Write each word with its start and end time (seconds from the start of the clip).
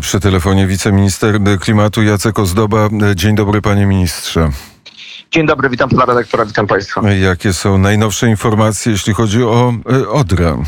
Przy 0.00 0.20
telefonie 0.20 0.66
wiceminister 0.66 1.40
klimatu 1.60 2.02
Jacek 2.02 2.38
Ozdoba. 2.38 2.88
Dzień 3.14 3.34
dobry 3.34 3.62
panie 3.62 3.86
ministrze. 3.86 4.50
Dzień 5.30 5.46
dobry, 5.46 5.70
witam 5.70 5.88
pana 5.88 6.04
redaktora, 6.04 6.44
witam 6.44 6.66
państwa. 6.66 7.12
Jakie 7.12 7.52
są 7.52 7.78
najnowsze 7.78 8.28
informacje, 8.28 8.92
jeśli 8.92 9.14
chodzi 9.14 9.42
o 9.42 9.72
e, 9.92 10.08
Odrę? 10.08 10.62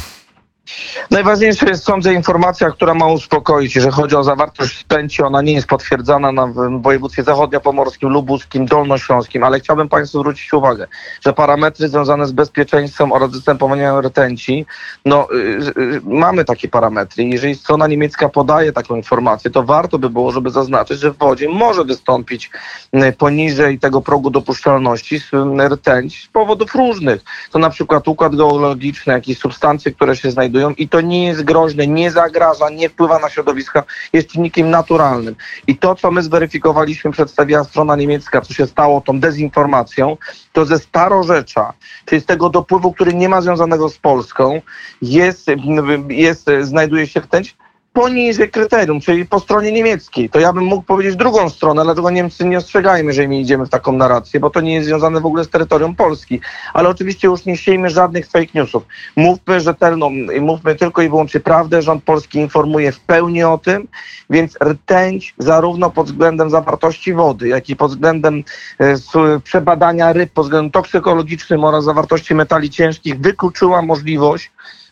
Najważniejsza 1.11 1.67
jest, 1.69 1.85
sądzę, 1.85 2.14
informacja, 2.14 2.71
która 2.71 2.95
ma 2.95 3.07
uspokoić. 3.07 3.77
Jeżeli 3.77 3.95
chodzi 3.95 4.17
o 4.17 4.25
zawartość 4.25 4.79
spęci, 4.79 5.23
ona 5.23 5.43
nie 5.43 5.52
jest 5.52 5.66
potwierdzana 5.66 6.32
na 6.32 6.46
województwie 6.80 7.23
zachodniopomorskim, 7.23 8.09
lubuskim, 8.09 8.66
dolnośląskim, 8.66 9.45
ale 9.45 9.61
chciałbym 9.61 9.88
Państwu 9.88 10.19
zwrócić 10.19 10.52
uwagę, 10.52 10.87
że 11.25 11.33
parametry 11.33 11.88
związane 11.88 12.27
z 12.27 12.33
bezpieczeństwem 12.33 13.12
oraz 13.12 13.30
występowaniem 13.30 13.98
rtęci, 14.01 14.66
no 15.05 15.29
y, 15.33 15.37
y, 15.80 16.01
mamy 16.05 16.45
takie 16.45 16.69
parametry. 16.69 17.25
Jeżeli 17.25 17.55
strona 17.55 17.87
niemiecka 17.87 18.29
podaje 18.29 18.73
taką 18.73 18.96
informację, 18.96 19.50
to 19.50 19.62
warto 19.62 19.98
by 19.98 20.11
było, 20.11 20.32
żeby 20.32 20.50
zaznaczyć, 20.50 20.98
że 20.98 21.11
w 21.11 21.18
wodzie 21.18 21.48
może 21.48 21.84
wystąpić 21.84 22.51
y, 22.95 23.12
poniżej 23.12 23.79
tego 23.79 24.01
progu 24.01 24.30
dopuszczalności 24.30 25.16
y, 25.16 25.68
rtęć 25.68 26.24
z 26.24 26.27
powodów 26.29 26.74
różnych. 26.74 27.21
To 27.51 27.59
na 27.59 27.71
przykład 27.71 28.09
układ 28.09 28.37
geologiczny, 28.37 29.12
jakieś 29.12 29.38
substancje, 29.38 29.93
które 29.93 30.16
się 30.16 30.30
znajdują 30.30 30.59
i 30.77 30.88
to 30.88 31.00
nie 31.00 31.27
jest 31.27 31.42
groźne, 31.42 31.87
nie 31.87 32.10
zagraża, 32.10 32.70
nie 32.70 32.88
wpływa 32.88 33.18
na 33.18 33.30
środowisko, 33.30 33.82
jest 34.12 34.28
czynnikiem 34.28 34.70
naturalnym. 34.70 35.37
I 35.66 35.77
to, 35.77 35.95
co 35.95 36.10
my 36.10 36.23
zweryfikowaliśmy, 36.23 37.12
przedstawiła 37.12 37.64
strona 37.64 37.96
niemiecka, 37.96 38.41
co 38.41 38.55
się 38.55 38.66
stało 38.66 39.01
tą 39.01 39.20
dezinformacją, 39.20 40.16
to 40.52 40.65
ze 40.65 40.78
starorzecza, 40.78 41.73
czyli 42.04 42.20
z 42.20 42.27
tego 42.27 42.51
dopływu, 42.51 42.92
który 42.92 43.15
nie 43.15 43.28
ma 43.28 43.41
związanego 43.41 43.88
z 43.88 43.98
Polską, 43.98 44.60
jest, 45.02 45.46
jest 46.09 46.51
znajduje 46.62 47.06
się 47.06 47.20
rtęć, 47.20 47.56
poniżej 47.93 48.51
kryterium, 48.51 49.01
czyli 49.01 49.27
po 49.27 49.41
stronie 49.41 49.73
niemieckiej. 49.73 50.30
To 50.30 50.41
ja 50.41 50.53
bym 50.53 50.65
mógł 50.65 50.83
powiedzieć 50.83 51.17
drugą 51.17 51.51
stronę, 51.51 51.85
dlatego 51.85 52.11
Niemcy 52.11 52.45
nie 52.45 52.59
ostrzegajmy, 52.59 53.09
jeżeli 53.09 53.29
my 53.29 53.41
idziemy 53.41 53.66
w 53.66 53.71
taką 53.71 53.93
narrację, 53.93 54.41
bo 54.41 54.51
to 54.51 54.60
nie 54.60 54.74
jest 54.74 54.87
związane 54.87 55.21
w 55.21 55.27
ogóle 55.27 55.45
z 55.45 55.51
terytorium 55.51 55.97
Polski. 55.97 56.41
Ale 56.74 56.88
oczywiście 56.88 57.29
już 57.29 57.45
nie 57.45 57.57
siejmy 57.57 57.91
żadnych 57.91 58.27
fake 58.27 58.51
newsów. 58.55 58.82
Mówmy 59.16 59.60
rzetelną, 59.60 60.10
mówmy 60.41 60.74
tylko 60.74 61.02
i 61.02 61.09
wyłącznie 61.09 61.41
prawdę. 61.41 61.82
Rząd 61.82 62.05
polski 62.05 62.38
informuje 62.38 62.93
w 62.93 63.01
pełni 63.01 63.45
o 63.45 63.59
tym, 63.59 63.88
więc 64.31 64.56
rtęć 64.65 65.34
zarówno 65.38 65.91
pod 65.91 66.06
względem 66.06 66.50
zawartości 66.50 67.15
wody, 67.15 67.49
jak 67.49 67.69
i 67.69 67.77
pod 67.77 67.91
względem 67.91 68.44
e, 68.78 69.41
przebadania 69.41 70.12
ryb, 70.12 70.32
pod 70.32 70.44
względem 70.44 70.71
toksykologicznym 70.71 71.65
oraz 71.65 71.84
zawartości 71.84 72.34
metali 72.34 72.71
ciężkich 72.71 73.21
wykluczyła 73.21 73.82
możliwość 73.82 74.50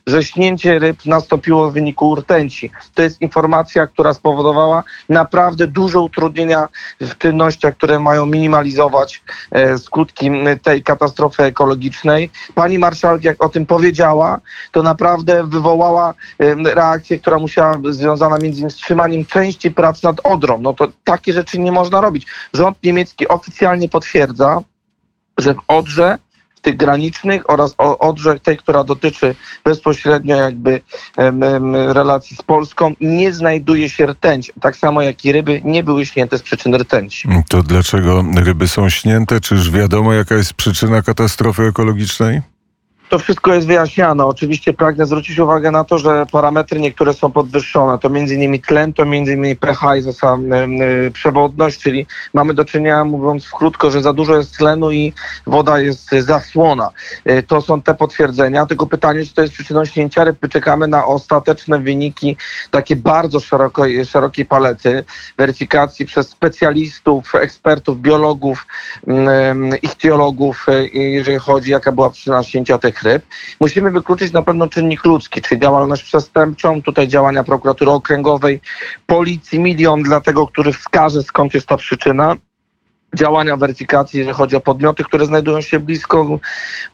że 0.08 0.24
śnięcie 0.24 0.78
ryb 0.78 1.06
nastąpiło 1.06 1.70
w 1.70 1.74
wyniku 1.74 2.14
rtęci. 2.14 2.70
To 2.94 3.02
jest 3.02 3.20
informacja, 3.20 3.86
która 3.86 4.14
spowodowała 4.14 4.84
naprawdę 5.08 5.66
duże 5.66 6.00
utrudnienia 6.00 6.68
w 7.00 7.18
czynnościach, 7.18 7.76
które 7.76 7.98
mają 7.98 8.26
minimalizować 8.26 9.22
e, 9.50 9.78
skutki 9.78 10.30
tej 10.62 10.82
katastrofy 10.82 11.42
ekologicznej. 11.42 12.30
Pani 12.54 12.78
marszałek, 12.78 13.24
jak 13.24 13.44
o 13.44 13.48
tym 13.48 13.66
powiedziała, 13.66 14.40
to 14.72 14.82
naprawdę 14.82 15.46
wywołała 15.46 16.14
reakcję, 16.64 17.18
która 17.18 17.38
musiała 17.38 17.78
związana 17.90 18.38
między 18.38 18.58
innymi 18.58 18.72
z 18.72 18.76
trzymaniem 18.76 19.26
części 19.26 19.70
prac 19.70 20.02
nad 20.02 20.20
Odrą. 20.24 20.58
No 20.60 20.72
to 20.72 20.88
takie 21.04 21.32
rzeczy 21.32 21.58
nie 21.58 21.72
można 21.72 22.00
robić. 22.00 22.26
Rząd 22.54 22.78
niemiecki 22.82 23.28
oficjalnie 23.28 23.88
potwierdza, 23.88 24.60
że 25.38 25.54
w 25.54 25.58
Odrze 25.68 26.18
tych 26.68 26.76
granicznych 26.76 27.50
oraz 27.50 27.74
odrzech 27.78 28.42
tej, 28.42 28.56
która 28.56 28.84
dotyczy 28.84 29.34
bezpośrednio 29.64 30.36
jakby 30.36 30.80
relacji 31.92 32.36
z 32.36 32.42
Polską, 32.42 32.92
nie 33.00 33.32
znajduje 33.32 33.90
się 33.90 34.06
rtęć. 34.06 34.52
Tak 34.60 34.76
samo 34.76 35.02
jak 35.02 35.24
i 35.24 35.32
ryby 35.32 35.60
nie 35.64 35.84
były 35.84 36.06
śnięte 36.06 36.38
z 36.38 36.42
przyczyn 36.42 36.74
rtęci. 36.74 37.28
To 37.48 37.62
dlaczego 37.62 38.24
ryby 38.36 38.68
są 38.68 38.88
śnięte? 38.88 39.40
Czyż 39.40 39.70
wiadomo, 39.70 40.12
jaka 40.12 40.34
jest 40.34 40.54
przyczyna 40.54 41.02
katastrofy 41.02 41.62
ekologicznej? 41.62 42.40
To 43.08 43.18
wszystko 43.18 43.54
jest 43.54 43.66
wyjaśniane. 43.66 44.26
Oczywiście 44.26 44.72
pragnę 44.72 45.06
zwrócić 45.06 45.38
uwagę 45.38 45.70
na 45.70 45.84
to, 45.84 45.98
że 45.98 46.26
parametry 46.32 46.80
niektóre 46.80 47.14
są 47.14 47.32
podwyższone. 47.32 47.98
To 47.98 48.08
innymi 48.08 48.60
tlen, 48.60 48.92
to 48.92 49.04
innymi 49.04 49.56
pH 49.56 49.96
i 49.96 50.02
y, 50.82 51.10
przewodność, 51.10 51.80
czyli 51.80 52.06
mamy 52.34 52.54
do 52.54 52.64
czynienia, 52.64 53.04
mówiąc 53.04 53.48
krótko, 53.50 53.90
że 53.90 54.02
za 54.02 54.12
dużo 54.12 54.36
jest 54.36 54.56
tlenu 54.56 54.90
i 54.90 55.12
woda 55.46 55.80
jest 55.80 56.10
zasłona. 56.10 56.90
Y, 57.30 57.42
to 57.42 57.60
są 57.60 57.82
te 57.82 57.94
potwierdzenia. 57.94 58.66
Tylko 58.66 58.86
pytanie, 58.86 59.26
czy 59.26 59.34
to 59.34 59.42
jest 59.42 59.54
przyczyną 59.54 59.84
śnięcia 59.84 60.24
ryb. 60.24 60.48
Czekamy 60.50 60.88
na 60.88 61.06
ostateczne 61.06 61.78
wyniki 61.78 62.36
takie 62.70 62.96
bardzo 62.96 63.40
szerokiej, 63.40 64.06
szerokiej 64.06 64.46
palety 64.46 65.04
weryfikacji 65.38 66.06
przez 66.06 66.28
specjalistów, 66.28 67.34
ekspertów, 67.34 68.00
biologów, 68.00 68.66
ichtiologów, 69.82 70.66
y, 70.68 70.88
jeżeli 70.94 71.38
chodzi, 71.38 71.70
jaka 71.70 71.92
była 71.92 72.10
przyczyna 72.10 72.42
śnięcia 72.42 72.78
tych 72.78 72.97
ryb. 73.02 73.22
Musimy 73.60 73.90
wykluczyć 73.90 74.32
na 74.32 74.42
pewno 74.42 74.68
czynnik 74.68 75.04
ludzki, 75.04 75.42
czyli 75.42 75.60
działalność 75.60 76.02
przestępczą, 76.02 76.82
tutaj 76.82 77.08
działania 77.08 77.44
prokuratury 77.44 77.90
okręgowej, 77.90 78.60
policji, 79.06 79.60
milion 79.60 80.02
dla 80.02 80.20
tego, 80.20 80.46
który 80.46 80.72
wskaże 80.72 81.22
skąd 81.22 81.54
jest 81.54 81.66
ta 81.66 81.76
przyczyna 81.76 82.36
działania 83.14 83.56
weryfikacji, 83.56 84.18
jeżeli 84.18 84.36
chodzi 84.36 84.56
o 84.56 84.60
podmioty, 84.60 85.04
które 85.04 85.26
znajdują 85.26 85.60
się 85.60 85.80
blisko. 85.80 86.38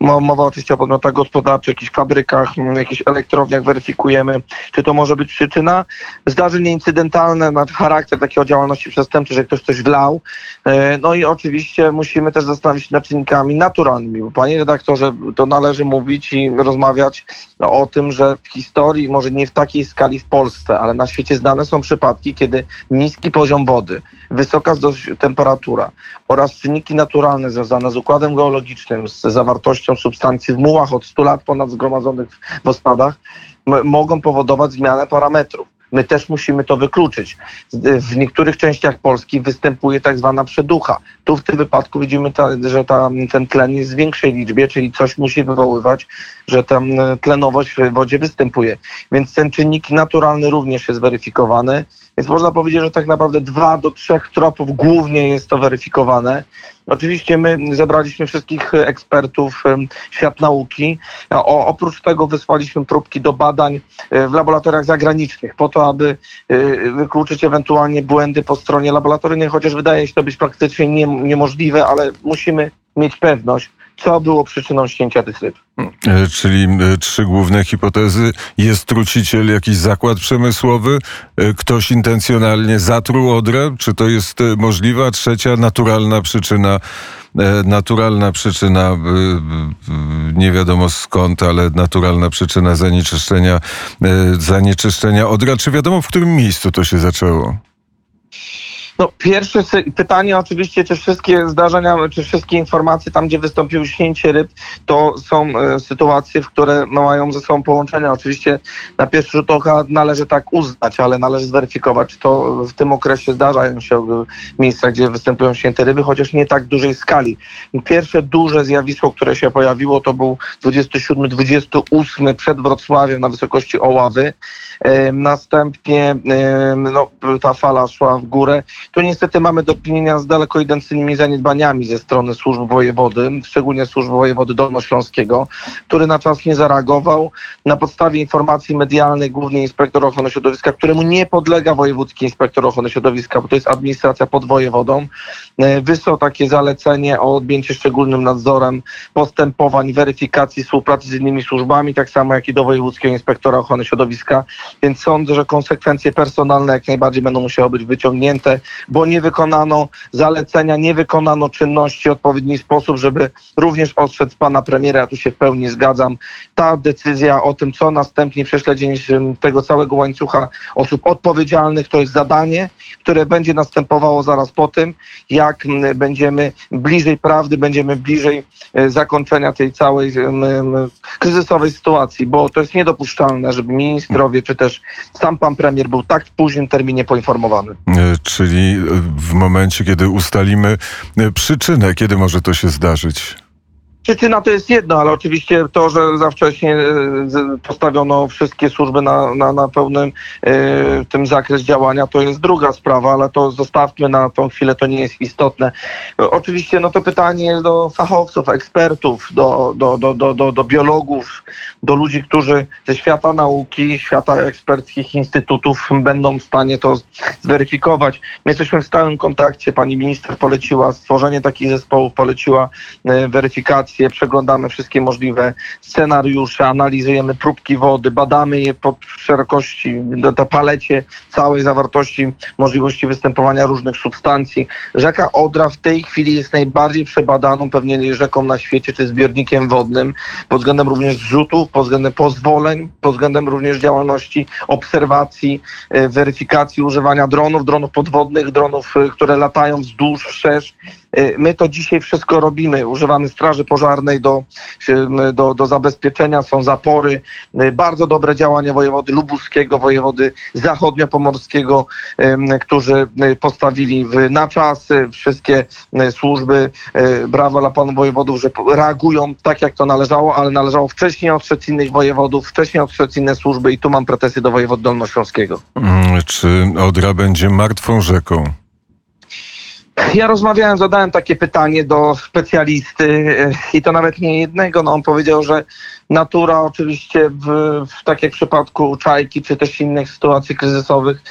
Mowa 0.00 0.44
oczywiście 0.44 0.74
o 0.74 0.76
podmiotach 0.76 1.12
gospodarczych, 1.12 1.74
jakichś 1.74 1.92
fabrykach, 1.92 2.48
jakichś 2.76 3.02
elektrowniach 3.06 3.62
weryfikujemy, 3.62 4.42
czy 4.72 4.82
to 4.82 4.94
może 4.94 5.16
być 5.16 5.28
przyczyna. 5.28 5.84
Zdarzenie 6.26 6.72
incydentalne, 6.72 7.50
na 7.50 7.66
charakter 7.66 8.18
takiej 8.18 8.44
działalności 8.44 8.90
przestępczej, 8.90 9.36
że 9.36 9.44
ktoś 9.44 9.62
coś 9.62 9.82
wlał. 9.82 10.20
E, 10.64 10.98
no 10.98 11.14
i 11.14 11.24
oczywiście 11.24 11.92
musimy 11.92 12.32
też 12.32 12.44
zastanowić 12.44 12.84
się 12.84 12.94
nad 12.94 13.04
czynnikami 13.04 13.54
naturalnymi. 13.54 14.20
Bo 14.20 14.30
panie 14.30 14.58
redaktorze, 14.58 15.12
to 15.36 15.46
należy 15.46 15.84
mówić 15.84 16.32
i 16.32 16.50
rozmawiać 16.50 17.26
o 17.58 17.86
tym, 17.86 18.12
że 18.12 18.36
w 18.42 18.48
historii, 18.48 19.08
może 19.08 19.30
nie 19.30 19.46
w 19.46 19.50
takiej 19.50 19.84
skali 19.84 20.18
w 20.18 20.24
Polsce, 20.24 20.80
ale 20.80 20.94
na 20.94 21.06
świecie 21.06 21.36
znane 21.36 21.66
są 21.66 21.80
przypadki, 21.80 22.34
kiedy 22.34 22.64
niski 22.90 23.30
poziom 23.30 23.66
wody, 23.66 24.02
wysoka 24.30 24.74
temperatura, 25.18 25.90
oraz 26.28 26.52
czynniki 26.52 26.94
naturalne 26.94 27.50
związane 27.50 27.90
z 27.90 27.96
układem 27.96 28.34
geologicznym, 28.34 29.08
z 29.08 29.20
zawartością 29.20 29.96
substancji 29.96 30.54
w 30.54 30.58
mułach 30.58 30.92
od 30.92 31.04
100 31.04 31.22
lat 31.22 31.42
ponad 31.42 31.70
zgromadzonych 31.70 32.28
w 32.64 32.68
ospadach, 32.68 33.14
mogą 33.84 34.20
powodować 34.20 34.72
zmianę 34.72 35.06
parametrów. 35.06 35.68
My 35.92 36.04
też 36.04 36.28
musimy 36.28 36.64
to 36.64 36.76
wykluczyć. 36.76 37.36
W 38.10 38.16
niektórych 38.16 38.56
częściach 38.56 38.98
Polski 38.98 39.40
występuje 39.40 40.00
tak 40.00 40.18
zwana 40.18 40.44
przeducha. 40.44 40.98
Tu 41.24 41.36
w 41.36 41.42
tym 41.42 41.56
wypadku 41.56 42.00
widzimy, 42.00 42.32
ta, 42.32 42.48
że 42.62 42.84
ta, 42.84 43.10
ten 43.32 43.46
tlen 43.46 43.70
jest 43.70 43.92
w 43.92 43.96
większej 43.96 44.32
liczbie, 44.32 44.68
czyli 44.68 44.92
coś 44.92 45.18
musi 45.18 45.44
wywoływać, 45.44 46.06
że 46.48 46.64
ta 46.64 46.80
tlenowość 47.20 47.74
w 47.74 47.92
wodzie 47.92 48.18
występuje. 48.18 48.76
Więc 49.12 49.34
ten 49.34 49.50
czynnik 49.50 49.90
naturalny 49.90 50.50
również 50.50 50.88
jest 50.88 51.00
weryfikowany. 51.00 51.84
Więc 52.18 52.28
można 52.28 52.52
powiedzieć, 52.52 52.80
że 52.80 52.90
tak 52.90 53.06
naprawdę 53.06 53.40
dwa 53.40 53.78
do 53.78 53.90
trzech 53.90 54.30
tropów 54.34 54.76
głównie 54.76 55.28
jest 55.28 55.48
to 55.48 55.58
weryfikowane. 55.58 56.44
Oczywiście 56.86 57.38
my 57.38 57.58
zebraliśmy 57.72 58.26
wszystkich 58.26 58.74
ekspertów 58.74 59.64
świat 60.10 60.40
nauki. 60.40 60.98
O, 61.30 61.66
oprócz 61.66 62.00
tego 62.00 62.26
wysłaliśmy 62.26 62.84
próbki 62.84 63.20
do 63.20 63.32
badań 63.32 63.80
e, 64.10 64.28
w 64.28 64.32
laboratoriach 64.32 64.84
zagranicznych 64.84 65.54
po 65.54 65.68
to, 65.68 65.88
aby 65.88 66.16
e, 66.48 66.90
wykluczyć 66.90 67.44
ewentualnie 67.44 68.02
błędy 68.02 68.42
po 68.42 68.56
stronie 68.56 68.92
laboratoryjnej, 68.92 69.48
chociaż 69.48 69.74
wydaje 69.74 70.06
się 70.06 70.14
to 70.14 70.22
być 70.22 70.36
praktycznie 70.36 70.88
nie, 70.88 71.06
niemożliwe, 71.06 71.86
ale 71.86 72.10
musimy 72.22 72.70
mieć 72.96 73.16
pewność, 73.16 73.70
co 73.96 74.20
było 74.20 74.44
przyczyną 74.44 74.86
ścięcia 74.86 75.22
tych 75.22 75.40
ryb. 75.42 75.54
E, 76.06 76.28
czyli 76.28 76.64
e, 76.64 76.98
trzy 76.98 77.24
główne 77.24 77.64
hipotezy. 77.64 78.32
Jest 78.58 78.84
truciciel, 78.84 79.48
jakiś 79.48 79.76
zakład 79.76 80.18
przemysłowy, 80.18 80.98
e, 81.36 81.54
ktoś 81.54 81.90
intencjonalnie 81.90 82.78
zatruł 82.78 83.36
odrę, 83.36 83.76
czy 83.78 83.94
to 83.94 84.08
jest 84.08 84.38
możliwe? 84.56 85.06
A 85.06 85.10
trzecia, 85.10 85.56
naturalna 85.56 86.22
przyczyna, 86.22 86.80
naturalna 87.64 88.32
przyczyna, 88.32 88.98
nie 90.34 90.52
wiadomo 90.52 90.90
skąd, 90.90 91.42
ale 91.42 91.70
naturalna 91.70 92.30
przyczyna 92.30 92.76
zanieczyszczenia, 92.76 93.60
zanieczyszczenia 94.38 95.28
odra. 95.28 95.56
Czy 95.56 95.70
wiadomo, 95.70 96.02
w 96.02 96.08
którym 96.08 96.36
miejscu 96.36 96.72
to 96.72 96.84
się 96.84 96.98
zaczęło? 96.98 97.56
No, 98.98 99.12
pierwsze 99.18 99.62
pytanie 99.96 100.38
oczywiście, 100.38 100.84
czy 100.84 100.96
wszystkie 100.96 101.48
zdarzenia, 101.48 101.96
czy 102.10 102.24
wszystkie 102.24 102.58
informacje 102.58 103.12
tam, 103.12 103.28
gdzie 103.28 103.38
wystąpiło 103.38 103.84
śnięcie 103.84 104.32
ryb, 104.32 104.48
to 104.86 105.18
są 105.18 105.58
e, 105.58 105.80
sytuacje, 105.80 106.42
w 106.42 106.46
które 106.46 106.86
no, 106.90 107.02
mają 107.02 107.32
ze 107.32 107.40
sobą 107.40 107.62
połączenia. 107.62 108.12
Oczywiście 108.12 108.58
na 108.98 109.06
pierwszy 109.06 109.38
rzut 109.38 109.50
oka 109.50 109.84
należy 109.88 110.26
tak 110.26 110.52
uznać, 110.52 111.00
ale 111.00 111.18
należy 111.18 111.46
zweryfikować, 111.46 112.08
czy 112.08 112.18
to 112.18 112.54
w 112.64 112.72
tym 112.72 112.92
okresie 112.92 113.32
zdarzają 113.32 113.80
się 113.80 114.24
miejsca, 114.58 114.90
gdzie 114.90 115.10
występują 115.10 115.54
śnięte 115.54 115.84
ryby, 115.84 116.02
chociaż 116.02 116.32
nie 116.32 116.46
tak 116.46 116.64
dużej 116.64 116.94
skali. 116.94 117.36
Pierwsze 117.84 118.22
duże 118.22 118.64
zjawisko, 118.64 119.10
które 119.10 119.36
się 119.36 119.50
pojawiło, 119.50 120.00
to 120.00 120.14
był 120.14 120.38
27-28 120.64 122.34
przed 122.34 122.60
Wrocławiem 122.60 123.20
na 123.20 123.28
wysokości 123.28 123.80
Oławy. 123.80 124.32
E, 124.80 125.12
Następnie 125.12 126.16
e, 126.30 126.76
no, 126.76 127.10
ta 127.40 127.54
fala 127.54 127.88
szła 127.88 128.18
w 128.18 128.24
górę. 128.24 128.62
Tu 128.92 129.00
niestety 129.00 129.40
mamy 129.40 129.62
do 129.62 129.74
czynienia 129.74 130.18
z 130.18 130.26
daleko 130.26 130.60
idącymi 130.60 131.16
zaniedbaniami 131.16 131.86
ze 131.86 131.98
strony 131.98 132.34
służb 132.34 132.68
wojewody, 132.68 133.30
szczególnie 133.44 133.86
służb 133.86 134.10
wojewody 134.10 134.54
dolnośląskiego, 134.54 135.48
który 135.88 136.06
na 136.06 136.18
czas 136.18 136.46
nie 136.46 136.56
zareagował. 136.56 137.30
Na 137.66 137.76
podstawie 137.76 138.20
informacji 138.20 138.76
medialnej 138.76 139.30
główny 139.30 139.62
inspektor 139.62 140.04
ochrony 140.04 140.30
środowiska, 140.30 140.72
któremu 140.72 141.02
nie 141.02 141.26
podlega 141.26 141.74
wojewódzki 141.74 142.24
inspektor 142.24 142.66
ochrony 142.66 142.90
środowiska, 142.90 143.40
bo 143.40 143.48
to 143.48 143.54
jest 143.54 143.68
administracja 143.68 144.26
pod 144.26 144.44
wojewodą, 144.44 145.06
e, 145.58 145.80
wysłał 145.80 146.18
takie 146.18 146.48
zalecenie 146.48 147.20
o 147.20 147.36
odjęcie 147.36 147.74
szczególnym 147.74 148.22
nadzorem 148.22 148.82
postępowań, 149.14 149.92
weryfikacji 149.92 150.64
współpracy 150.64 151.08
z 151.08 151.14
innymi 151.14 151.42
służbami, 151.42 151.94
tak 151.94 152.10
samo 152.10 152.34
jak 152.34 152.48
i 152.48 152.54
do 152.54 152.64
wojewódzkiego 152.64 153.14
inspektora 153.14 153.58
ochrony 153.58 153.84
środowiska. 153.84 154.44
Więc 154.82 155.00
sądzę, 155.00 155.34
że 155.34 155.44
konsekwencje 155.44 156.12
personalne 156.12 156.72
jak 156.72 156.88
najbardziej 156.88 157.22
będą 157.22 157.40
musiały 157.40 157.70
być 157.70 157.84
wyciągnięte, 157.84 158.60
bo 158.88 159.06
nie 159.06 159.20
wykonano 159.20 159.88
zalecenia, 160.12 160.76
nie 160.76 160.94
wykonano 160.94 161.48
czynności 161.48 162.08
w 162.08 162.12
odpowiedni 162.12 162.58
sposób, 162.58 162.96
żeby 162.96 163.30
również 163.56 163.92
ostrzec 163.96 164.34
pana 164.34 164.62
premiera, 164.62 165.00
ja 165.00 165.06
tu 165.06 165.16
się 165.16 165.30
w 165.30 165.36
pełni 165.36 165.68
zgadzam. 165.68 166.18
Ta 166.54 166.76
decyzja 166.76 167.42
o 167.42 167.54
tym, 167.54 167.72
co 167.72 167.90
następnie 167.90 168.44
prześledzenie 168.44 168.94
tego 169.40 169.62
całego 169.62 169.96
łańcucha 169.96 170.48
osób 170.74 171.06
odpowiedzialnych, 171.06 171.88
to 171.88 172.00
jest 172.00 172.12
zadanie, 172.12 172.70
które 173.00 173.26
będzie 173.26 173.54
następowało 173.54 174.22
zaraz 174.22 174.52
po 174.52 174.68
tym, 174.68 174.94
jak 175.30 175.66
mm, 175.66 175.98
będziemy 175.98 176.52
bliżej 176.70 177.18
prawdy, 177.18 177.58
będziemy 177.58 177.96
bliżej 177.96 178.44
e, 178.74 178.90
zakończenia 178.90 179.52
tej 179.52 179.72
całej 179.72 180.12
kryzysowej 181.18 181.70
sytuacji, 181.70 182.26
bo 182.26 182.48
to 182.48 182.60
jest 182.60 182.74
niedopuszczalne, 182.74 183.52
żeby 183.52 183.72
ministrowie 183.72 184.42
czy 184.42 184.54
też 184.54 184.80
sam 185.20 185.38
pan 185.38 185.56
premier 185.56 185.88
był 185.88 186.02
tak 186.02 186.26
w 186.26 186.30
późnym 186.30 186.68
terminie 186.68 187.04
poinformowany. 187.04 187.72
E, 187.88 188.14
Czyli 188.22 188.63
e, 188.72 188.80
w 189.16 189.32
momencie, 189.32 189.84
kiedy 189.84 190.08
ustalimy 190.08 190.78
e, 191.16 191.32
przyczynę, 191.32 191.94
kiedy 191.94 192.16
może 192.16 192.42
to 192.42 192.54
się 192.54 192.68
zdarzyć? 192.68 193.36
Przyczyna 194.04 194.40
to 194.40 194.50
jest 194.50 194.70
jedno, 194.70 195.00
ale 195.00 195.12
oczywiście 195.12 195.64
to, 195.72 195.90
że 195.90 196.18
za 196.18 196.30
wcześnie 196.30 196.76
e, 196.76 197.58
postawiono 197.62 198.28
wszystkie 198.28 198.70
służby 198.70 199.02
na, 199.02 199.34
na, 199.34 199.52
na 199.52 199.68
pełnym 199.68 200.12
e, 200.42 201.04
tym 201.04 201.26
zakres 201.26 201.62
działania, 201.62 202.06
to 202.06 202.22
jest 202.22 202.40
druga 202.40 202.72
sprawa, 202.72 203.12
ale 203.12 203.28
to 203.28 203.50
zostawmy 203.50 204.08
na 204.08 204.30
tą 204.30 204.48
chwilę, 204.48 204.74
to 204.74 204.86
nie 204.86 205.00
jest 205.00 205.20
istotne. 205.20 205.72
Oczywiście 206.18 206.80
no 206.80 206.90
to 206.90 207.00
pytanie 207.00 207.60
do 207.62 207.90
fachowców, 207.90 208.48
ekspertów, 208.48 209.28
do, 209.30 209.74
do, 209.76 209.98
do, 209.98 210.34
do, 210.34 210.52
do 210.52 210.64
biologów, 210.64 211.42
do 211.84 211.94
ludzi, 211.94 212.24
którzy 212.24 212.66
ze 212.86 212.94
świata 212.94 213.32
nauki, 213.32 213.98
świata 213.98 214.36
eksperckich 214.36 215.14
instytutów 215.14 215.88
będą 216.02 216.38
w 216.38 216.42
stanie 216.42 216.78
to 216.78 216.96
zweryfikować. 217.42 218.20
My 218.44 218.50
jesteśmy 218.50 218.82
w 218.82 218.86
stałym 218.86 219.18
kontakcie. 219.18 219.72
Pani 219.72 219.96
minister 219.96 220.38
poleciła 220.38 220.92
stworzenie 220.92 221.40
takich 221.40 221.68
zespołów, 221.68 222.12
poleciła 222.12 222.68
e, 223.04 223.28
weryfikację, 223.28 224.10
przeglądamy 224.10 224.68
wszystkie 224.68 225.00
możliwe 225.00 225.54
scenariusze, 225.80 226.68
analizujemy 226.68 227.34
próbki 227.34 227.76
wody, 227.76 228.10
badamy 228.10 228.60
je 228.60 228.74
po 228.74 228.96
szerokości, 229.00 230.00
do 230.32 230.46
palecie 230.46 231.04
całej 231.28 231.62
zawartości 231.62 232.32
możliwości 232.58 233.06
występowania 233.06 233.66
różnych 233.66 233.96
substancji. 233.96 234.66
Rzeka 234.94 235.32
Odra 235.32 235.68
w 235.68 235.76
tej 235.76 236.02
chwili 236.02 236.34
jest 236.34 236.52
najbardziej 236.52 237.04
przebadaną 237.04 237.70
pewnie 237.70 238.14
rzeką 238.14 238.42
na 238.42 238.58
świecie, 238.58 238.92
czy 238.92 239.06
zbiornikiem 239.06 239.68
wodnym, 239.68 240.14
pod 240.48 240.58
względem 240.58 240.88
również 240.88 241.16
zrzutów, 241.16 241.73
pod 241.74 241.82
względem 241.82 242.12
pozwoleń, 242.12 242.88
pod 243.00 243.12
względem 243.12 243.48
również 243.48 243.78
działalności 243.78 244.46
obserwacji, 244.68 245.62
e, 245.90 246.08
weryfikacji 246.08 246.82
używania 246.82 247.26
dronów, 247.26 247.64
dronów 247.64 247.90
podwodnych, 247.90 248.50
dronów, 248.50 248.96
e, 248.96 249.08
które 249.08 249.36
latają 249.36 249.80
wzdłuż, 249.80 250.26
wszerz. 250.26 250.74
E, 251.16 251.38
My 251.38 251.54
to 251.54 251.68
dzisiaj 251.68 252.00
wszystko 252.00 252.40
robimy. 252.40 252.86
Używamy 252.86 253.28
straży 253.28 253.64
pożarnej 253.64 254.20
do, 254.20 254.42
się- 254.80 255.32
do, 255.32 255.54
do 255.54 255.66
zabezpieczenia, 255.66 256.42
są 256.42 256.62
zapory. 256.62 257.20
E, 257.54 257.72
Bardzo 257.72 258.06
dobre 258.06 258.36
działania 258.36 258.72
wojewody 258.72 259.12
lubuskiego, 259.12 259.78
wojewody 259.78 260.32
zachodniopomorskiego, 260.54 261.86
którzy 262.60 263.08
postawili 263.40 264.06
na 264.30 264.48
czas 264.48 264.88
wszystkie 265.12 265.64
służby. 266.10 266.70
Brawo 267.28 267.60
dla 267.60 267.70
panów 267.70 267.94
wojewodów, 267.94 268.40
że 268.40 268.50
reagują 268.74 269.34
tak, 269.42 269.62
jak 269.62 269.74
to 269.74 269.86
należało, 269.86 270.36
ale 270.36 270.50
należało 270.50 270.88
wcześniej 270.88 271.30
ostrzec 271.30 271.68
innych 271.68 271.90
wojewodów, 271.92 272.48
wcześniej 272.48 272.80
ostrzec 272.82 273.16
inne 273.16 273.34
służby 273.34 273.72
i 273.72 273.78
tu 273.78 273.90
mam 273.90 274.04
pretensje 274.06 274.42
do 274.42 274.50
wojewody 274.50 274.82
dolnośląskiego. 274.82 275.60
Mm, 275.74 276.22
Czy 276.26 276.66
Odra 276.78 277.14
będzie 277.14 277.50
martwą 277.50 278.00
rzeką? 278.00 278.44
Ja 280.14 280.26
rozmawiałem, 280.26 280.78
zadałem 280.78 281.10
takie 281.10 281.36
pytanie 281.36 281.84
do 281.84 282.14
specjalisty 282.14 283.36
e, 283.38 283.76
i 283.76 283.82
to 283.82 283.92
nawet 283.92 284.18
nie 284.18 284.40
jednego. 284.40 284.82
No 284.82 284.92
on 284.92 285.02
powiedział, 285.02 285.42
że 285.42 285.64
natura 286.10 286.60
oczywiście, 286.60 287.30
w, 287.30 287.46
w 288.00 288.04
tak 288.04 288.22
jak 288.22 288.32
w 288.32 288.34
przypadku 288.34 288.96
czajki 288.96 289.42
czy 289.42 289.56
też 289.56 289.80
innych 289.80 290.10
sytuacji 290.10 290.56
kryzysowych, 290.56 291.22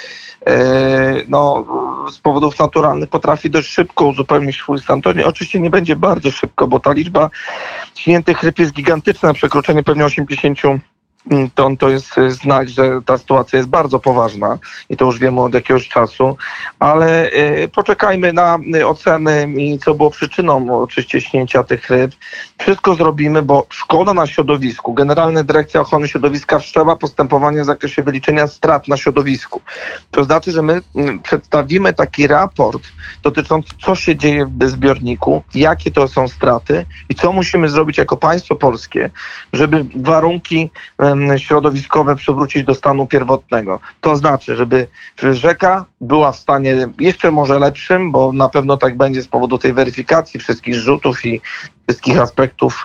e, 0.45 1.13
no, 1.27 1.65
z 2.11 2.17
powodów 2.17 2.59
naturalnych 2.59 3.09
potrafi 3.09 3.49
dość 3.49 3.69
szybko 3.69 4.05
uzupełnić 4.05 4.57
swój 4.57 4.79
stan. 4.79 5.01
To 5.01 5.13
nie, 5.13 5.25
oczywiście 5.25 5.59
nie 5.59 5.69
będzie 5.69 5.95
bardzo 5.95 6.31
szybko, 6.31 6.67
bo 6.67 6.79
ta 6.79 6.93
liczba 6.93 7.29
śniętych 7.95 8.43
ryb 8.43 8.59
jest 8.59 8.73
gigantyczna, 8.73 9.33
przekroczenie 9.33 9.83
pewnie 9.83 10.05
80 10.05 10.59
ton 11.55 11.77
to 11.77 11.89
jest 11.89 12.17
e, 12.17 12.31
znak, 12.31 12.69
że 12.69 13.01
ta 13.05 13.17
sytuacja 13.17 13.57
jest 13.57 13.69
bardzo 13.69 13.99
poważna 13.99 14.57
i 14.89 14.97
to 14.97 15.05
już 15.05 15.19
wiemy 15.19 15.41
od 15.41 15.53
jakiegoś 15.53 15.89
czasu, 15.89 16.37
ale 16.79 17.31
e, 17.31 17.67
poczekajmy 17.67 18.33
na 18.33 18.59
e, 18.75 18.87
oceny 18.87 19.53
i 19.57 19.79
co 19.79 19.93
było 19.93 20.09
przyczyną 20.09 20.81
oczywiście 20.81 21.21
śnięcia 21.21 21.63
tych 21.63 21.89
ryb. 21.89 22.11
Wszystko 22.57 22.95
zrobimy, 22.95 23.41
bo 23.41 23.65
szkoda 23.69 24.13
na 24.13 24.27
środowisku. 24.27 24.93
Generalna 24.93 25.43
Dyrekcja 25.43 25.81
Ochrony 25.81 26.07
Środowiska 26.07 26.59
wszczęła 26.59 26.95
postępowanie 26.95 27.61
w 27.61 27.65
zakresie 27.65 28.03
wyliczenia 28.03 28.47
strat 28.47 28.87
na 28.87 28.97
środowisku. 28.97 29.61
To 30.11 30.23
znaczy, 30.23 30.51
że 30.51 30.61
my 30.61 30.81
mm, 30.95 31.19
przedstawimy 31.19 31.93
taki 31.93 32.27
raport 32.27 32.83
dotyczący 33.23 33.69
co 33.85 33.95
się 33.95 34.15
dzieje 34.15 34.45
w 34.45 34.69
zbiorniku, 34.69 35.43
jakie 35.55 35.91
to 35.91 36.07
są 36.07 36.27
straty 36.27 36.85
i 37.09 37.15
co 37.15 37.31
musimy 37.31 37.69
zrobić 37.69 37.97
jako 37.97 38.17
państwo 38.17 38.55
polskie, 38.55 39.09
żeby 39.53 39.85
warunki 39.95 40.69
em, 40.99 41.12
środowiskowe 41.37 42.15
przywrócić 42.15 42.63
do 42.63 42.75
stanu 42.75 43.07
pierwotnego. 43.07 43.79
To 44.01 44.15
znaczy, 44.15 44.55
żeby 44.55 44.87
rzeka 45.31 45.85
była 46.01 46.31
w 46.31 46.35
stanie 46.35 46.87
jeszcze 46.99 47.31
może 47.31 47.59
lepszym, 47.59 48.11
bo 48.11 48.33
na 48.33 48.49
pewno 48.49 48.77
tak 48.77 48.97
będzie 48.97 49.21
z 49.21 49.27
powodu 49.27 49.57
tej 49.57 49.73
weryfikacji 49.73 50.39
wszystkich 50.39 50.75
rzutów 50.75 51.25
i 51.25 51.41
wszystkich 51.87 52.19
aspektów 52.19 52.83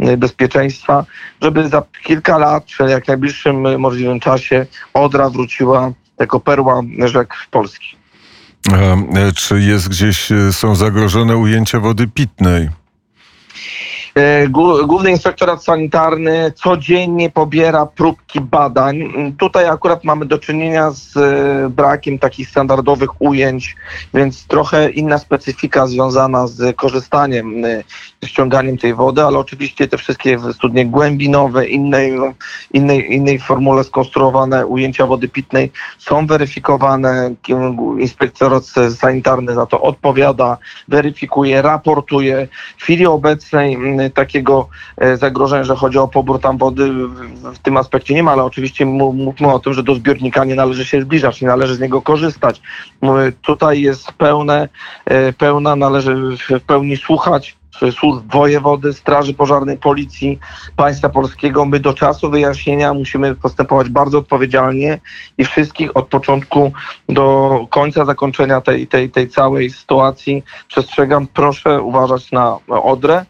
y, 0.00 0.06
y, 0.08 0.16
bezpieczeństwa, 0.16 1.04
żeby 1.42 1.68
za 1.68 1.82
kilka 2.02 2.38
lat, 2.38 2.64
czy 2.64 2.82
jak 2.82 3.08
najbliższym 3.08 3.66
y, 3.66 3.78
możliwym 3.78 4.20
czasie 4.20 4.66
Odra 4.94 5.30
wróciła 5.30 5.92
jako 6.20 6.40
perła 6.40 6.82
rzek 7.04 7.34
Polski. 7.50 7.96
A, 8.72 8.76
e, 9.18 9.32
Czy 9.32 9.60
jest 9.60 9.88
gdzieś, 9.88 10.28
są 10.50 10.74
zagrożone 10.74 11.36
ujęcia 11.36 11.80
wody 11.80 12.06
pitnej? 12.06 12.68
E, 14.14 14.48
Główny 14.86 15.10
Inspektorat 15.10 15.64
Sanitarny 15.64 16.52
codziennie 16.54 17.30
pobiera 17.30 17.86
próbki 17.86 18.40
badań. 18.40 19.02
Mm, 19.02 19.36
Tutaj 19.36 19.68
akurat 19.68 20.04
mamy 20.04 20.26
do 20.26 20.38
czynienia 20.38 20.90
z 20.90 21.16
e, 21.16 21.70
brakiem 21.70 22.18
takich 22.18 22.48
standardowych 22.48 23.22
ujęć, 23.22 23.76
więc 24.14 24.46
trochę 24.46 24.90
inna 24.90 25.18
specyfika 25.18 25.86
związana 25.86 26.46
z 26.46 26.76
korzystaniem, 26.76 27.64
e, 27.64 27.84
z 28.22 28.26
ściąganiem 28.26 28.78
tej 28.78 28.94
wody, 28.94 29.22
ale 29.22 29.38
oczywiście 29.38 29.88
te 29.88 29.98
wszystkie 29.98 30.38
studnie 30.52 30.86
głębinowe, 30.86 31.66
innej, 31.66 32.12
innej, 32.72 33.12
innej 33.14 33.38
formule 33.38 33.84
skonstruowane 33.84 34.66
ujęcia 34.66 35.06
wody 35.06 35.28
pitnej 35.28 35.72
są 35.98 36.26
weryfikowane. 36.26 37.34
Inspektorat 37.98 38.64
Sanitarny 38.96 39.54
za 39.54 39.66
to 39.66 39.80
odpowiada, 39.80 40.58
weryfikuje, 40.88 41.62
raportuje. 41.62 42.48
W 42.78 42.82
chwili 42.82 43.06
obecnej 43.06 43.74
mm, 43.74 44.03
takiego 44.10 44.68
e, 44.96 45.16
zagrożenia, 45.16 45.64
że 45.64 45.76
chodzi 45.76 45.98
o 45.98 46.08
pobór 46.08 46.40
tam 46.40 46.58
wody 46.58 46.92
w, 46.92 47.58
tym 47.62 47.76
aspekcie 47.76 48.14
nie 48.14 48.22
ma, 48.22 48.32
ale 48.32 48.44
oczywiście 48.44 48.86
mówmy 48.86 49.52
o 49.52 49.58
tym, 49.58 49.74
że 49.74 49.82
do 49.82 49.94
zbiornika 49.94 50.44
nie 50.44 50.54
należy 50.54 50.84
się 50.84 51.02
zbliżać, 51.02 51.40
nie 51.40 51.48
należy 51.48 51.74
z 51.74 51.80
niego 51.80 52.02
korzystać. 52.02 52.62
Mówię, 53.00 53.32
Tutaj 53.42 53.80
jest 53.80 54.12
pełne, 54.12 54.68
e, 55.04 55.32
pełna, 55.32 55.76
należy 55.76 56.36
w 56.50 56.60
pełni 56.66 56.96
słuchać 56.96 57.56
służb 57.92 58.32
wojewody, 58.32 58.92
straży 58.92 59.34
pożarnej, 59.34 59.78
policji 59.78 60.38
państwa 60.76 61.08
polskiego. 61.08 61.64
My 61.64 61.80
do 61.80 61.94
czasu 61.94 62.30
wyjaśnienia 62.30 62.94
musimy 62.94 63.34
postępować 63.34 63.88
bardzo 63.88 64.18
odpowiedzialnie 64.18 65.00
i 65.38 65.44
wszystkich 65.44 65.96
od 65.96 66.08
początku 66.08 66.72
do 67.08 67.58
końca 67.70 68.04
zakończenia 68.04 68.60
tej, 68.60 68.86
tej, 68.86 69.10
tej 69.10 69.28
całej 69.28 69.70
sytuacji 69.70 70.42
przestrzegam. 70.68 71.26
Proszę 71.26 71.82
uważać 71.82 72.32
na 72.32 72.58
Odrę. 72.68 73.24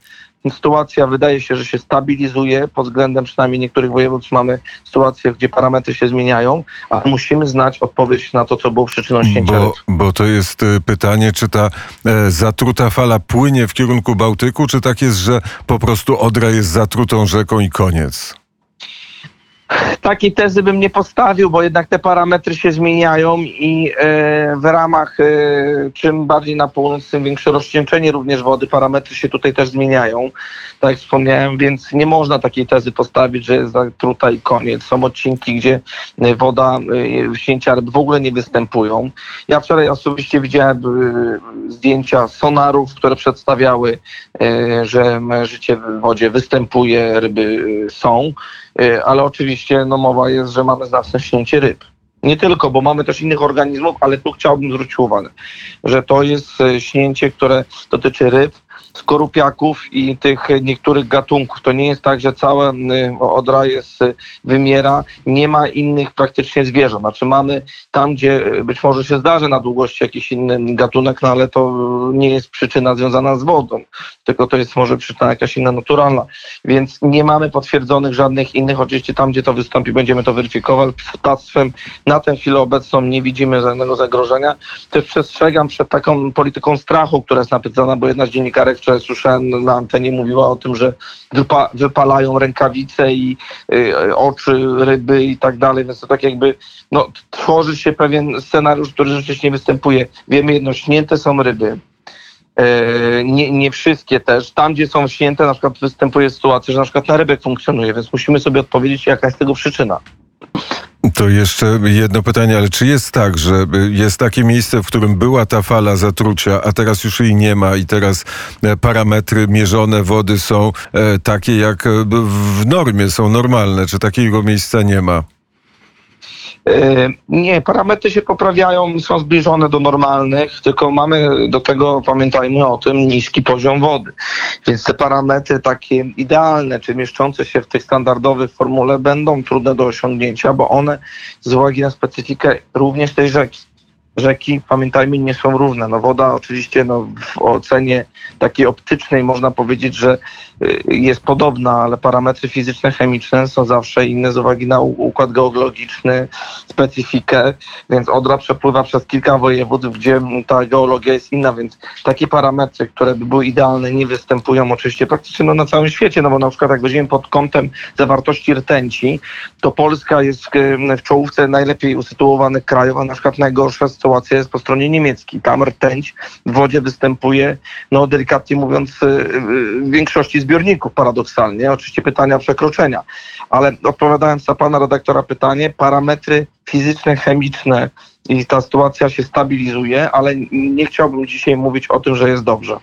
Sytuacja 0.50 1.06
wydaje 1.06 1.40
się, 1.40 1.56
że 1.56 1.64
się 1.64 1.78
stabilizuje 1.78 2.68
pod 2.68 2.86
względem 2.86 3.24
przynajmniej 3.24 3.60
niektórych 3.60 3.90
województw 3.90 4.32
mamy 4.32 4.58
sytuację, 4.84 5.32
gdzie 5.32 5.48
parametry 5.48 5.94
się 5.94 6.08
zmieniają, 6.08 6.64
a 6.90 7.02
musimy 7.04 7.46
znać 7.46 7.78
odpowiedź 7.78 8.32
na 8.32 8.44
to, 8.44 8.56
co 8.56 8.70
było 8.70 8.86
przyczyną 8.86 9.24
śnięcia 9.24 9.52
Bo, 9.52 9.74
bo 9.88 10.12
to 10.12 10.24
jest 10.24 10.62
e, 10.62 10.80
pytanie, 10.80 11.32
czy 11.32 11.48
ta 11.48 11.70
e, 12.06 12.30
zatruta 12.30 12.90
fala 12.90 13.18
płynie 13.18 13.68
w 13.68 13.74
kierunku 13.74 14.16
Bałtyku, 14.16 14.66
czy 14.66 14.80
tak 14.80 15.02
jest, 15.02 15.16
że 15.16 15.40
po 15.66 15.78
prostu 15.78 16.20
Odra 16.20 16.50
jest 16.50 16.68
zatrutą 16.68 17.26
rzeką 17.26 17.60
i 17.60 17.70
koniec? 17.70 18.34
Takiej 20.00 20.32
tezy 20.32 20.62
bym 20.62 20.80
nie 20.80 20.90
postawił, 20.90 21.50
bo 21.50 21.62
jednak 21.62 21.86
te 21.86 21.98
parametry 21.98 22.56
się 22.56 22.72
zmieniają 22.72 23.38
i 23.38 23.92
e, 23.98 24.56
w 24.56 24.64
ramach 24.64 25.20
e, 25.20 25.24
czym 25.94 26.26
bardziej 26.26 26.56
na 26.56 26.68
północ, 26.68 27.10
tym 27.10 27.24
większe 27.24 27.52
rozcieńczenie 27.52 28.12
również 28.12 28.42
wody, 28.42 28.66
parametry 28.66 29.14
się 29.14 29.28
tutaj 29.28 29.54
też 29.54 29.68
zmieniają, 29.68 30.30
tak 30.80 30.90
jak 30.90 30.98
wspomniałem, 30.98 31.58
więc 31.58 31.92
nie 31.92 32.06
można 32.06 32.38
takiej 32.38 32.66
tezy 32.66 32.92
postawić, 32.92 33.44
że 33.44 33.56
jest 33.56 33.72
zatruta 33.72 34.30
i 34.30 34.40
koniec. 34.40 34.82
Są 34.82 35.04
odcinki, 35.04 35.56
gdzie 35.56 35.80
e, 36.18 36.36
woda, 36.36 36.78
ryb 37.76 37.90
w 37.90 37.96
ogóle 37.96 38.20
nie 38.20 38.32
występują. 38.32 39.10
Ja 39.48 39.60
wczoraj 39.60 39.88
osobiście 39.88 40.40
widziałem 40.40 40.82
zdjęcia 41.68 42.28
sonarów, 42.28 42.94
które 42.94 43.16
przedstawiały, 43.16 43.98
że 44.82 45.20
życie 45.42 45.76
w 45.76 46.00
wodzie 46.00 46.30
występuje, 46.30 47.20
ryby 47.20 47.66
są. 47.90 48.32
Y, 48.82 49.04
ale 49.04 49.22
oczywiście 49.22 49.84
no, 49.84 49.98
mowa 49.98 50.30
jest, 50.30 50.52
że 50.52 50.64
mamy 50.64 50.86
znaczne 50.86 51.20
śnięcie 51.20 51.60
ryb. 51.60 51.84
Nie 52.22 52.36
tylko, 52.36 52.70
bo 52.70 52.80
mamy 52.80 53.04
też 53.04 53.20
innych 53.20 53.42
organizmów, 53.42 53.96
ale 54.00 54.18
tu 54.18 54.32
chciałbym 54.32 54.72
zwrócić 54.72 54.98
uwagę, 54.98 55.30
że 55.84 56.02
to 56.02 56.22
jest 56.22 56.60
y, 56.60 56.80
śnięcie, 56.80 57.30
które 57.30 57.64
dotyczy 57.90 58.30
ryb, 58.30 58.54
skorupiaków 58.96 59.92
i 59.92 60.16
tych 60.16 60.48
niektórych 60.62 61.08
gatunków. 61.08 61.62
To 61.62 61.72
nie 61.72 61.88
jest 61.88 62.02
tak, 62.02 62.20
że 62.20 62.32
cała 62.32 62.72
y, 62.72 63.16
odra 63.20 63.66
jest, 63.66 64.02
y, 64.02 64.14
wymiera, 64.44 65.04
nie 65.26 65.48
ma 65.48 65.68
innych 65.68 66.12
praktycznie 66.12 66.64
zwierząt. 66.64 67.02
Znaczy 67.02 67.24
mamy 67.24 67.62
tam, 67.90 68.14
gdzie 68.14 68.46
y, 68.46 68.64
być 68.64 68.82
może 68.82 69.04
się 69.04 69.18
zdarzy 69.18 69.48
na 69.48 69.60
długości 69.60 70.04
jakiś 70.04 70.32
inny 70.32 70.74
gatunek, 70.74 71.22
no 71.22 71.28
ale 71.28 71.48
to 71.48 71.72
nie 72.12 72.30
jest 72.30 72.50
przyczyna 72.50 72.94
związana 72.94 73.36
z 73.36 73.42
wodą, 73.42 73.80
tylko 74.24 74.46
to 74.46 74.56
jest 74.56 74.76
może 74.76 74.96
przyczyna 74.96 75.30
jakaś 75.30 75.56
inna 75.56 75.72
naturalna 75.72 76.26
więc 76.64 76.98
nie 77.02 77.24
mamy 77.24 77.50
potwierdzonych 77.50 78.14
żadnych 78.14 78.54
innych. 78.54 78.80
Oczywiście 78.80 79.14
tam, 79.14 79.30
gdzie 79.30 79.42
to 79.42 79.54
wystąpi, 79.54 79.92
będziemy 79.92 80.24
to 80.24 80.34
weryfikować. 80.34 80.94
Ptactwem 81.12 81.72
na 82.06 82.20
tę 82.20 82.36
chwilę 82.36 82.60
obecną 82.60 83.00
nie 83.00 83.22
widzimy 83.22 83.60
żadnego 83.60 83.96
zagrożenia. 83.96 84.54
Też 84.90 85.04
przestrzegam 85.04 85.68
przed 85.68 85.88
taką 85.88 86.32
polityką 86.32 86.76
strachu, 86.76 87.22
która 87.22 87.40
jest 87.40 87.50
napędzana, 87.50 87.96
bo 87.96 88.08
jedna 88.08 88.26
z 88.26 88.30
dziennikarek 88.30 88.80
wczoraj 88.84 89.00
słyszałem 89.00 89.64
na 89.64 89.72
antenie 89.72 90.12
mówiła 90.12 90.48
o 90.48 90.56
tym, 90.56 90.76
że 90.76 90.92
wypa- 91.34 91.68
wypalają 91.74 92.38
rękawice 92.38 93.12
i 93.12 93.36
y, 93.72 94.16
oczy 94.16 94.66
ryby 94.78 95.24
i 95.24 95.38
tak 95.38 95.58
dalej, 95.58 95.84
więc 95.84 96.00
to 96.00 96.06
tak 96.06 96.22
jakby 96.22 96.54
no, 96.92 97.08
tworzy 97.30 97.76
się 97.76 97.92
pewien 97.92 98.40
scenariusz, 98.40 98.92
który 98.92 99.10
rzeczywiście 99.10 99.48
nie 99.48 99.52
występuje. 99.52 100.06
Wiemy 100.28 100.52
jedno, 100.52 100.72
śnięte 100.72 101.16
są 101.18 101.42
ryby. 101.42 101.78
E, 102.56 103.24
nie, 103.24 103.50
nie 103.50 103.70
wszystkie 103.70 104.20
też. 104.20 104.50
Tam, 104.50 104.74
gdzie 104.74 104.86
są 104.86 105.08
śnięte, 105.08 105.46
na 105.46 105.52
przykład 105.52 105.78
występuje 105.78 106.30
sytuacja, 106.30 106.72
że 106.72 106.78
na 106.78 106.84
przykład 106.84 107.08
na 107.08 107.16
rybek 107.16 107.42
funkcjonuje, 107.42 107.94
więc 107.94 108.12
musimy 108.12 108.40
sobie 108.40 108.60
odpowiedzieć, 108.60 109.06
jaka 109.06 109.26
jest 109.26 109.38
tego 109.38 109.54
przyczyna. 109.54 110.00
To 111.14 111.28
jeszcze 111.28 111.78
jedno 111.84 112.22
pytanie, 112.22 112.56
ale 112.56 112.68
czy 112.68 112.86
jest 112.86 113.10
tak, 113.12 113.38
że 113.38 113.66
y, 113.74 113.90
jest 113.92 114.18
takie 114.18 114.44
miejsce, 114.44 114.82
w 114.82 114.86
którym 114.86 115.18
była 115.18 115.46
ta 115.46 115.62
fala 115.62 115.96
zatrucia, 115.96 116.62
a 116.62 116.72
teraz 116.72 117.04
już 117.04 117.20
jej 117.20 117.34
nie 117.34 117.54
ma 117.56 117.76
i 117.76 117.86
teraz 117.86 118.24
e, 118.62 118.76
parametry 118.76 119.48
mierzone 119.48 120.02
wody 120.02 120.38
są 120.38 120.72
e, 120.92 121.18
takie 121.18 121.56
jak 121.56 121.86
e, 121.86 121.90
w 122.60 122.66
normie, 122.66 123.10
są 123.10 123.28
normalne? 123.28 123.86
Czy 123.86 123.98
takiego 123.98 124.42
miejsca 124.42 124.82
nie 124.82 125.02
ma? 125.02 125.33
E, 126.68 127.10
Nie, 127.28 127.60
parametry 127.60 128.10
się 128.10 128.22
poprawiają, 128.22 129.00
są 129.00 129.18
zbliżone 129.18 129.68
do 129.68 129.80
normalnych, 129.80 130.60
tylko 130.60 130.90
mamy 130.90 131.48
do 131.48 131.60
tego, 131.60 132.02
pamiętajmy 132.06 132.66
o 132.66 132.78
tym, 132.78 132.96
niski 132.96 133.42
poziom 133.42 133.80
wody. 133.80 134.12
Więc 134.66 134.84
te 134.84 134.94
parametry 134.94 135.60
takie 135.60 135.96
idealne, 136.16 136.80
czy 136.80 136.94
mieszczące 136.94 137.44
się 137.44 137.60
w 137.62 137.66
tej 137.66 137.80
standardowej 137.80 138.48
formule 138.48 138.98
będą 138.98 139.42
trudne 139.42 139.74
do 139.74 139.86
osiągnięcia, 139.86 140.52
bo 140.52 140.68
one 140.68 140.98
z 141.40 141.54
uwagi 141.54 141.80
na 141.80 141.90
specyfikę 141.90 142.58
również 142.74 143.12
tej 143.12 143.28
rzeki. 143.28 143.60
Rzeki, 144.16 144.60
pamiętajmy, 144.68 145.18
nie 145.18 145.34
są 145.34 145.58
równe. 145.58 145.88
No 145.88 146.00
woda 146.00 146.34
oczywiście 146.34 146.84
no, 146.84 147.08
w 147.20 147.42
ocenie 147.42 148.04
takiej 148.38 148.66
optycznej 148.66 149.24
można 149.24 149.50
powiedzieć, 149.50 149.96
że 149.96 150.18
y, 150.62 150.82
jest 150.88 151.20
podobna, 151.20 151.72
ale 151.82 151.96
parametry 151.96 152.48
fizyczne, 152.48 152.92
chemiczne 152.92 153.48
są 153.48 153.64
zawsze 153.64 154.06
inne 154.06 154.32
z 154.32 154.36
uwagi 154.36 154.66
na 154.66 154.80
układ 154.80 155.32
geologiczny, 155.32 156.28
specyfikę, 156.66 157.54
więc 157.90 158.08
Odra 158.08 158.38
przepływa 158.38 158.82
przez 158.82 159.06
kilka 159.06 159.38
województw, 159.38 159.88
gdzie 159.88 160.20
ta 160.46 160.64
geologia 160.64 161.12
jest 161.12 161.32
inna, 161.32 161.52
więc 161.52 161.78
takie 162.04 162.26
parametry, 162.26 162.86
które 162.86 163.14
by 163.14 163.24
były 163.24 163.46
idealne, 163.46 163.92
nie 163.92 164.06
występują 164.06 164.72
oczywiście 164.72 165.06
praktycznie 165.06 165.46
no, 165.46 165.54
na 165.54 165.66
całym 165.66 165.88
świecie, 165.88 166.22
no 166.22 166.30
bo 166.30 166.38
na 166.38 166.50
przykład 166.50 166.70
jak 166.70 166.82
weźmiemy 166.82 167.08
pod 167.08 167.26
kątem 167.26 167.70
zawartości 167.98 168.54
rtęci, 168.54 169.20
to 169.60 169.72
Polska 169.72 170.22
jest 170.22 170.44
w, 170.44 170.50
w 170.98 171.02
czołówce 171.02 171.48
najlepiej 171.48 171.96
usytuowanych 171.96 172.64
krajów, 172.64 172.96
a 172.96 173.04
na 173.04 173.12
przykład 173.12 173.38
najgorsza 173.38 173.88
sytuacja 174.04 174.36
jest 174.36 174.50
po 174.50 174.58
stronie 174.58 174.88
niemieckiej. 174.90 175.40
Tam 175.40 175.62
rtęć 175.62 176.14
w 176.46 176.52
wodzie 176.52 176.80
występuje, 176.80 177.56
no 177.90 178.06
delikatnie 178.06 178.56
mówiąc, 178.56 179.02
y, 179.02 179.06
y, 179.06 179.40
w 179.80 179.90
większości 179.90 180.40
zbiorników 180.40 180.92
paradoksalnie. 180.92 181.72
Oczywiście 181.72 182.02
pytania 182.02 182.38
przekroczenia, 182.38 183.02
ale 183.50 183.72
odpowiadając 183.84 184.48
na 184.48 184.54
pana 184.54 184.78
redaktora 184.78 185.22
pytanie, 185.22 185.70
parametry 185.70 186.46
fizyczne, 186.70 187.16
chemiczne 187.16 187.90
i 188.28 188.46
ta 188.46 188.60
sytuacja 188.60 189.08
się 189.08 189.22
stabilizuje, 189.22 190.10
ale 190.10 190.36
nie 190.52 190.86
chciałbym 190.86 191.26
dzisiaj 191.26 191.56
mówić 191.56 191.88
o 191.88 192.00
tym, 192.00 192.16
że 192.16 192.30
jest 192.30 192.44
dobrze. 192.44 192.76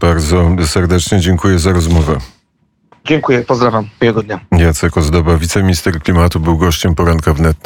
Bardzo 0.00 0.66
serdecznie 0.66 1.20
dziękuję 1.20 1.58
za 1.58 1.72
rozmowę. 1.72 2.18
Dziękuję, 3.04 3.42
pozdrawiam, 3.42 3.88
miłego 4.02 4.22
dnia. 4.22 4.40
Jacek 4.52 4.96
Ozdoba, 4.96 5.36
wiceminister 5.36 6.00
klimatu, 6.00 6.40
był 6.40 6.58
gościem 6.58 6.94
poranka 6.94 7.32
wnet. 7.32 7.56